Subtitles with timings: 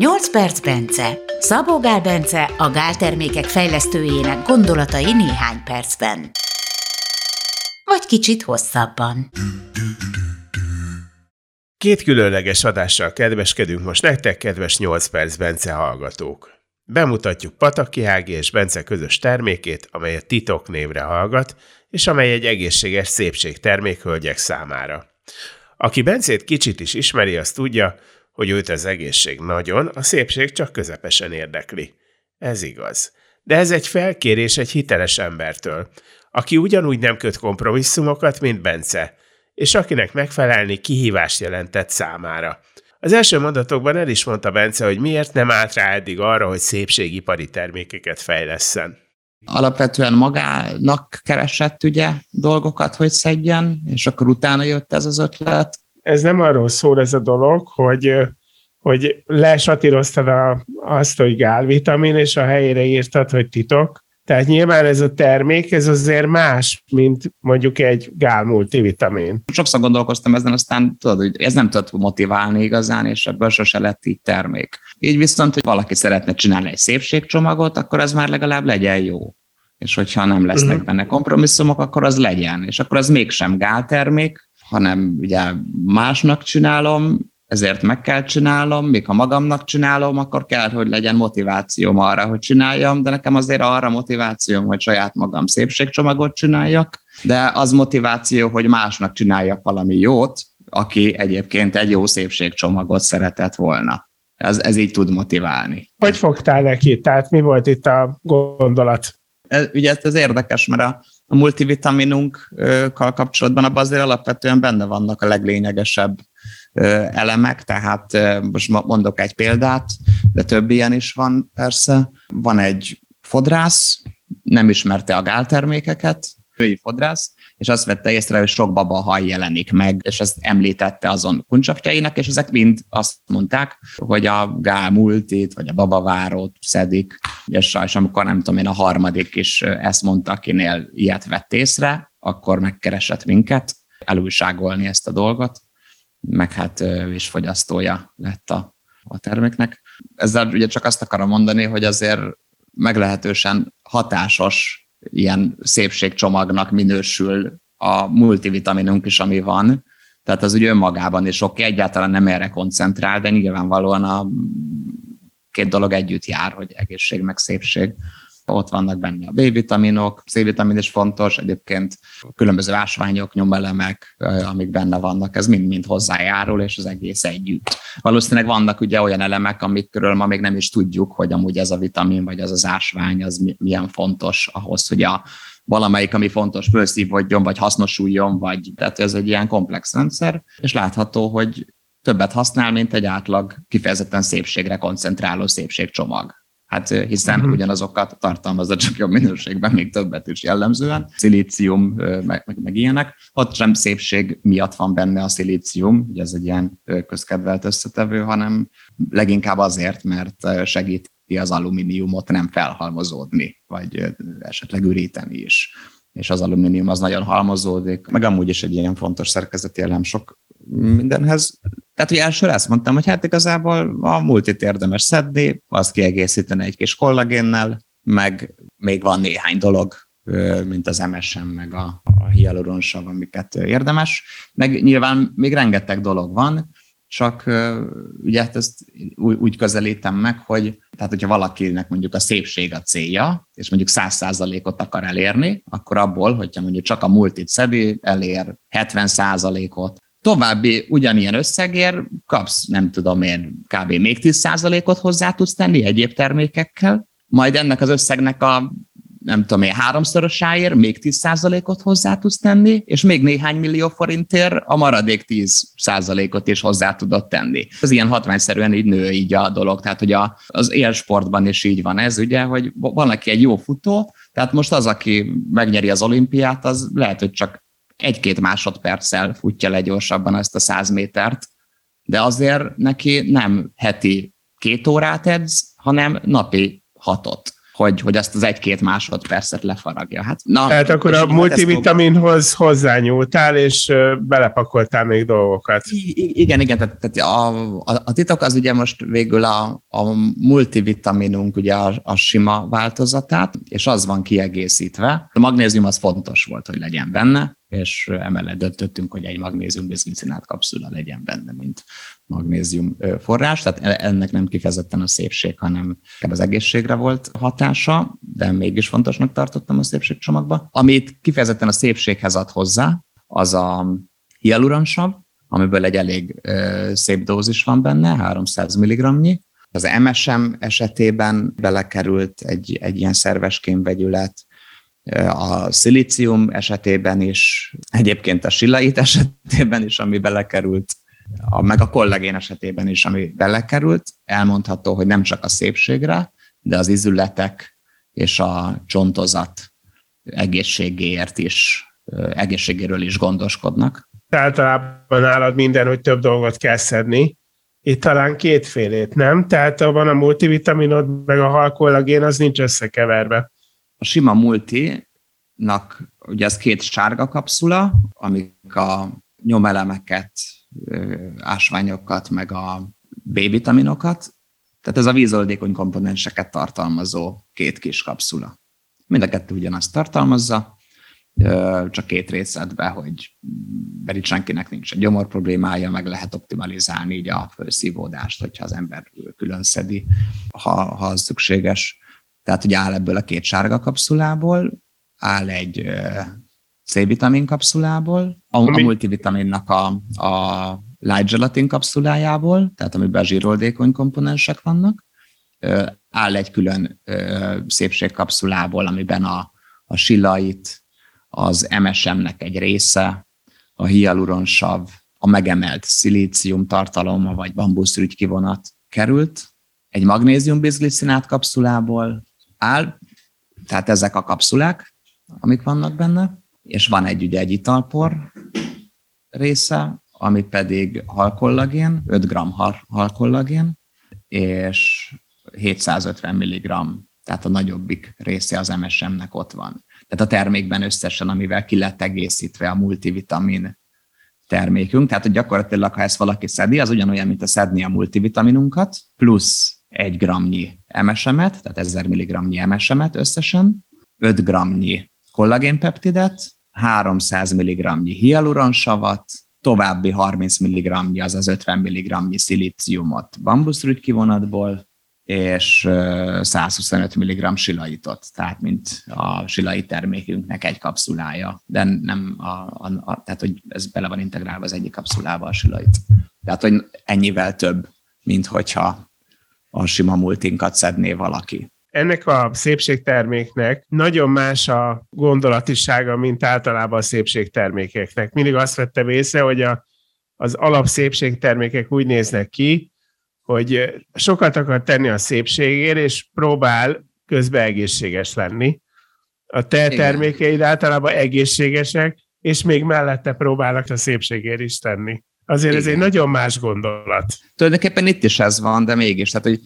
[0.00, 1.18] 8 perc Bence.
[1.38, 6.30] Szabó Gál Bence, a Gál termékek fejlesztőjének gondolatai néhány percben.
[7.84, 9.30] Vagy kicsit hosszabban.
[11.78, 16.50] Két különleges adással kedveskedünk most nektek, kedves 8 perc Bence hallgatók.
[16.84, 21.56] Bemutatjuk Pataki Hági és Bence közös termékét, amely a Titok névre hallgat,
[21.88, 25.06] és amely egy egészséges szépségtermék hölgyek számára.
[25.76, 27.96] Aki Bencét kicsit is ismeri, az tudja,
[28.32, 31.94] hogy őt az egészség nagyon, a szépség csak közepesen érdekli.
[32.38, 33.12] Ez igaz.
[33.42, 35.88] De ez egy felkérés egy hiteles embertől,
[36.30, 39.14] aki ugyanúgy nem köt kompromisszumokat, mint Bence,
[39.54, 42.60] és akinek megfelelni kihívást jelentett számára.
[43.00, 46.58] Az első mondatokban el is mondta Bence, hogy miért nem állt rá eddig arra, hogy
[46.58, 48.98] szépségipari termékeket fejlesszen.
[49.44, 55.78] Alapvetően magának keresett ugye dolgokat, hogy szedjen, és akkor utána jött ez az ötlet.
[56.10, 58.14] Ez nem arról szól ez a dolog, hogy
[58.78, 64.04] hogy lesatíroztad a, azt, hogy gálvitamin, és a helyére írtad, hogy titok.
[64.24, 69.42] Tehát nyilván ez a termék, ez azért más, mint mondjuk egy gál multivitamin.
[69.52, 74.06] Sokszor gondolkoztam ezen, aztán tudod, hogy ez nem tud motiválni igazán, és ebből sose lett
[74.06, 74.78] így termék.
[74.98, 79.34] Így viszont, hogy valaki szeretne csinálni egy szépségcsomagot, akkor az már legalább legyen jó.
[79.78, 80.86] És hogyha nem lesznek uh-huh.
[80.86, 82.64] benne kompromisszumok, akkor az legyen.
[82.66, 85.52] És akkor az mégsem gáltermék, hanem ugye
[85.86, 91.98] másnak csinálom, ezért meg kell csinálnom, még ha magamnak csinálom, akkor kell, hogy legyen motivációm
[91.98, 97.72] arra, hogy csináljam, de nekem azért arra motivációm, hogy saját magam szépségcsomagot csináljak, de az
[97.72, 104.10] motiváció, hogy másnak csináljak valami jót, aki egyébként egy jó szépségcsomagot szeretett volna.
[104.36, 105.90] Ez, ez így tud motiválni.
[105.98, 107.00] Hogy fogtál neki?
[107.00, 109.14] Tehát mi volt itt a gondolat?
[109.48, 115.26] Ez, ugye ez érdekes, mert a, a multivitaminunkkal kapcsolatban abban azért alapvetően benne vannak a
[115.26, 116.18] leglényegesebb
[117.12, 118.12] elemek, tehát
[118.52, 119.90] most mondok egy példát,
[120.32, 122.10] de több ilyen is van persze.
[122.34, 124.02] Van egy fodrász,
[124.42, 129.72] nem ismerte a gáltermékeket, női fodrász, és azt vette észre, hogy sok baba haj jelenik
[129.72, 135.54] meg, és ezt említette azon kuncsapjainak, és ezek mind azt mondták, hogy a gál multit,
[135.54, 137.18] vagy a babavárót szedik,
[137.50, 142.12] és, és amikor nem tudom én, a harmadik is ezt mondta, akinél ilyet vett észre,
[142.18, 145.60] akkor megkeresett minket, elújságolni ezt a dolgot,
[146.20, 149.82] meg hát ő is fogyasztója lett a, a terméknek.
[150.14, 152.20] Ezzel ugye csak azt akarom mondani, hogy azért
[152.74, 159.84] meglehetősen hatásos ilyen szépségcsomagnak minősül a multivitaminunk is, ami van.
[160.22, 164.28] Tehát az ugye önmagában is oké, egyáltalán nem erre koncentrál, de nyilvánvalóan a
[165.50, 167.94] két dolog együtt jár, hogy egészség meg szépség
[168.50, 171.98] ott vannak benne a B-vitaminok, C-vitamin is fontos, egyébként
[172.34, 177.78] különböző ásványok, nyomelemek, amik benne vannak, ez mind-mind hozzájárul, és az egész együtt.
[178.00, 181.78] Valószínűleg vannak ugye olyan elemek, amikről ma még nem is tudjuk, hogy amúgy ez a
[181.78, 185.24] vitamin, vagy az az ásvány, az milyen fontos ahhoz, hogy a
[185.64, 191.28] valamelyik, ami fontos, fölszívódjon, vagy hasznosuljon, vagy tehát ez egy ilyen komplex rendszer, és látható,
[191.28, 191.66] hogy
[192.02, 196.38] többet használ, mint egy átlag kifejezetten szépségre koncentráló szépségcsomag.
[196.66, 197.52] Hát hiszen uh-huh.
[197.52, 201.10] ugyanazokat tartalmazza csak jobb minőségben, még többet is jellemzően.
[201.16, 203.14] Szilícium, meg, meg, meg ilyenek.
[203.32, 208.68] Ott sem szépség miatt van benne a szilícium, ugye ez egy ilyen közkedvelt összetevő, hanem
[209.10, 215.74] leginkább azért, mert segíti az alumíniumot nem felhalmozódni, vagy esetleg üríteni is
[216.12, 220.38] és az alumínium az nagyon halmozódik, meg amúgy is egy ilyen fontos szerkezeti elem sok
[220.68, 221.60] mindenhez.
[222.00, 226.76] Tehát, hogy elsőre azt mondtam, hogy hát igazából a multit érdemes szedni, azt kiegészíteni egy
[226.76, 229.94] kis kollagénnel, meg még van néhány dolog,
[230.64, 234.24] mint az MSM, meg a, a hialuronsav, amiket érdemes.
[234.54, 236.70] Meg nyilván még rengeteg dolog van,
[237.06, 237.44] csak
[238.22, 238.84] ugye hát ezt
[239.16, 244.80] úgy, közelítem meg, hogy tehát hogyha valakinek mondjuk a szépség a célja, és mondjuk 100%-ot
[244.80, 251.96] akar elérni, akkor abból, hogyha mondjuk csak a multit szedi, elér 70%-ot, további ugyanilyen összegért
[252.26, 253.92] kapsz, nem tudom én, kb.
[253.92, 258.72] még 10%-ot hozzá tudsz tenni egyéb termékekkel, majd ennek az összegnek a
[259.24, 264.76] nem tudom én, háromszorosáért még 10%-ot hozzá tudsz tenni, és még néhány millió forintért a
[264.76, 267.68] maradék 10%-ot is hozzá tudod tenni.
[267.80, 271.82] Ez ilyen hatványszerűen így nő így a dolog, tehát hogy a, az élsportban is így
[271.82, 276.02] van ez, ugye, hogy van, aki egy jó futó, tehát most az, aki megnyeri az
[276.02, 277.64] olimpiát, az lehet, hogy csak
[278.00, 281.46] egy-két másodperccel futja le gyorsabban ezt a száz métert,
[282.02, 288.42] de azért neki nem heti két órát edz, hanem napi hatot hogy, hogy azt az
[288.42, 290.22] egy-két másodpercet lefaragja.
[290.22, 295.82] Hát, na, Tehát akkor a multivitaminhoz hozzányúltál, és belepakoltál még dolgokat.
[295.90, 297.48] I- igen, igen, tehát, tehát a,
[297.78, 300.02] a, a titok az ugye most végül a, a
[300.40, 305.30] multivitaminunk, ugye a, a sima változatát, és az van kiegészítve.
[305.32, 310.46] A magnézium az fontos volt, hogy legyen benne, és emellett döntöttünk, hogy egy magnézium bizglicinát
[310.46, 311.84] kapszula legyen benne, mint
[312.26, 318.52] magnézium forrás, tehát e, ennek nem kifejezetten a szépség, hanem az egészségre volt hatása, de
[318.52, 320.68] mégis fontosnak tartottam a szépségcsomagba.
[320.70, 323.86] Amit kifejezetten a szépséghez ad hozzá, az a
[324.38, 325.12] hialuronsav,
[325.48, 326.40] amiből egy elég
[326.92, 329.38] szép dózis van benne, 300 mg
[329.70, 334.34] Az MSM esetében belekerült egy, egy ilyen szerves kémvegyület,
[335.28, 340.94] a szilícium esetében is, egyébként a sillait esetében is, ami belekerült,
[341.50, 346.78] a, meg a kollagén esetében is, ami belekerült, elmondható, hogy nem csak a szépségre, de
[346.78, 347.78] az izületek
[348.12, 349.72] és a csontozat
[350.22, 351.86] egészségéért is,
[352.30, 354.08] egészségéről is gondoskodnak.
[354.28, 357.38] Általában nálad minden, hogy több dolgot kell szedni.
[357.82, 359.48] Itt talán kétfélét, nem?
[359.48, 363.50] Tehát van a multivitaminod, meg a halkollagén, az nincs összekeverve.
[364.02, 370.32] A sima multinak ugye ez két sárga kapszula, amik a nyomelemeket,
[371.38, 374.34] ásványokat, meg a B-vitaminokat,
[374.80, 378.58] tehát ez a vízoldékony komponenseket tartalmazó két kis kapszula.
[379.06, 380.78] Mind a kettő ugyanazt tartalmazza,
[381.90, 383.36] csak két részletbe, hogy
[384.04, 389.12] mert senkinek nincs egy gyomor problémája, meg lehet optimalizálni így a felszívódást, hogyha az ember
[389.36, 390.06] külön szedi,
[390.58, 391.98] ha, ha az szükséges.
[392.42, 394.82] Tehát, hogy áll ebből a két sárga kapszulából,
[395.16, 395.90] áll egy
[396.84, 399.86] C-vitamin kapszulából, a, a multivitaminnak a,
[400.26, 405.04] a light gelatin kapszulájából, tehát amiben zsíroldékony komponensek vannak,
[406.10, 407.00] áll egy külön
[407.66, 409.50] szépségkapszulából, amiben a,
[409.84, 410.82] a sillait,
[411.28, 413.28] az MSM-nek egy része,
[413.74, 414.88] a hialuronsav,
[415.18, 419.48] a megemelt szilícium tartaloma, vagy bambuszrügy kivonat került,
[419.88, 422.24] egy magnézium bizglicinát kapszulából
[422.60, 422.98] áll,
[423.66, 424.94] tehát ezek a kapszulák,
[425.40, 428.32] amik vannak benne, és van egy ugye egy italpor
[429.28, 432.36] része, ami pedig halkollagén, 5 g
[432.88, 433.78] halkollagén,
[434.28, 435.10] és
[435.56, 436.66] 750 mg,
[437.24, 439.84] tehát a nagyobbik része az MSM-nek ott van.
[440.06, 443.78] Tehát a termékben összesen, amivel ki lett egészítve a multivitamin
[444.46, 448.96] termékünk, tehát hogy gyakorlatilag, ha ezt valaki szedi, az ugyanolyan, mint a szedni a multivitaminunkat,
[449.16, 459.24] plusz egy gramnyi MSM-et, tehát 1000 mg MSM-et összesen, 5 gramnyi kollagénpeptidet, 300 mg hialuronsavat,
[459.60, 464.88] további 30 mg, azaz 50 mg szilíciumot bambuszrügykivonatból,
[465.24, 465.88] és
[466.40, 473.22] 125 mg silaitot, tehát mint a silai termékünknek egy kapszulája, de nem a, a, a,
[473.24, 475.98] tehát hogy ez bele van integrálva az egyik kapszulába a silait.
[476.44, 477.88] Tehát, hogy ennyivel több,
[478.22, 479.09] mint hogyha
[479.70, 487.02] a sima multinkat szedné valaki ennek a szépségterméknek nagyon más a gondolatisága, mint általában a
[487.02, 488.32] szépségtermékeknek.
[488.32, 489.86] Mindig azt vettem észre, hogy a,
[490.36, 492.92] az alap szépségtermékek úgy néznek ki,
[493.42, 498.80] hogy sokat akar tenni a szépségért, és próbál közben egészséges lenni.
[499.46, 499.98] A te Igen.
[499.98, 505.22] termékeid általában egészségesek, és még mellette próbálnak a szépségért is tenni.
[505.50, 505.84] Azért Igen.
[505.84, 507.24] ez egy nagyon más gondolat.
[507.56, 509.30] Tulajdonképpen itt is ez van, de mégis.
[509.30, 509.60] Tehát, hogy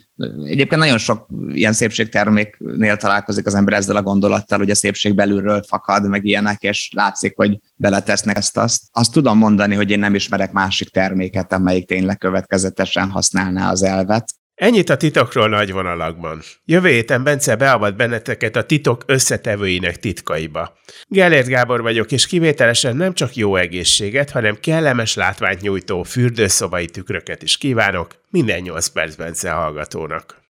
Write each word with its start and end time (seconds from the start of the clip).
egyébként 0.50 0.80
nagyon 0.80 0.98
sok 0.98 1.28
ilyen 1.48 1.72
szépségterméknél 1.72 2.96
találkozik 2.96 3.46
az 3.46 3.54
ember 3.54 3.74
ezzel 3.74 3.96
a 3.96 4.02
gondolattal, 4.02 4.58
hogy 4.58 4.70
a 4.70 4.74
szépség 4.74 5.14
belülről 5.14 5.62
fakad, 5.62 6.08
meg 6.08 6.24
ilyenek, 6.24 6.62
és 6.62 6.90
látszik, 6.94 7.32
hogy 7.36 7.58
beletesznek 7.76 8.36
ezt-azt. 8.36 8.82
Azt 8.92 9.12
tudom 9.12 9.38
mondani, 9.38 9.74
hogy 9.74 9.90
én 9.90 9.98
nem 9.98 10.14
ismerek 10.14 10.52
másik 10.52 10.88
terméket, 10.88 11.52
amelyik 11.52 11.86
tényleg 11.86 12.18
következetesen 12.18 13.10
használná 13.10 13.70
az 13.70 13.82
elvet. 13.82 14.34
Ennyit 14.64 14.90
a 14.90 14.96
titokról 14.96 15.48
nagy 15.48 15.72
vonalakban. 15.72 16.42
Jövő 16.64 16.88
héten 16.88 17.22
Bence 17.24 17.56
beavat 17.56 17.96
benneteket 17.96 18.56
a 18.56 18.64
titok 18.64 19.02
összetevőinek 19.06 19.96
titkaiba. 19.96 20.76
Gellért 21.08 21.46
Gábor 21.46 21.82
vagyok, 21.82 22.12
és 22.12 22.26
kivételesen 22.26 22.96
nem 22.96 23.14
csak 23.14 23.36
jó 23.36 23.56
egészséget, 23.56 24.30
hanem 24.30 24.60
kellemes 24.60 25.14
látványt 25.14 25.60
nyújtó 25.60 26.02
fürdőszobai 26.02 26.86
tükröket 26.86 27.42
is 27.42 27.56
kívánok 27.56 28.14
minden 28.30 28.60
8 28.60 28.86
perc 28.86 29.14
Bence 29.14 29.50
hallgatónak. 29.50 30.42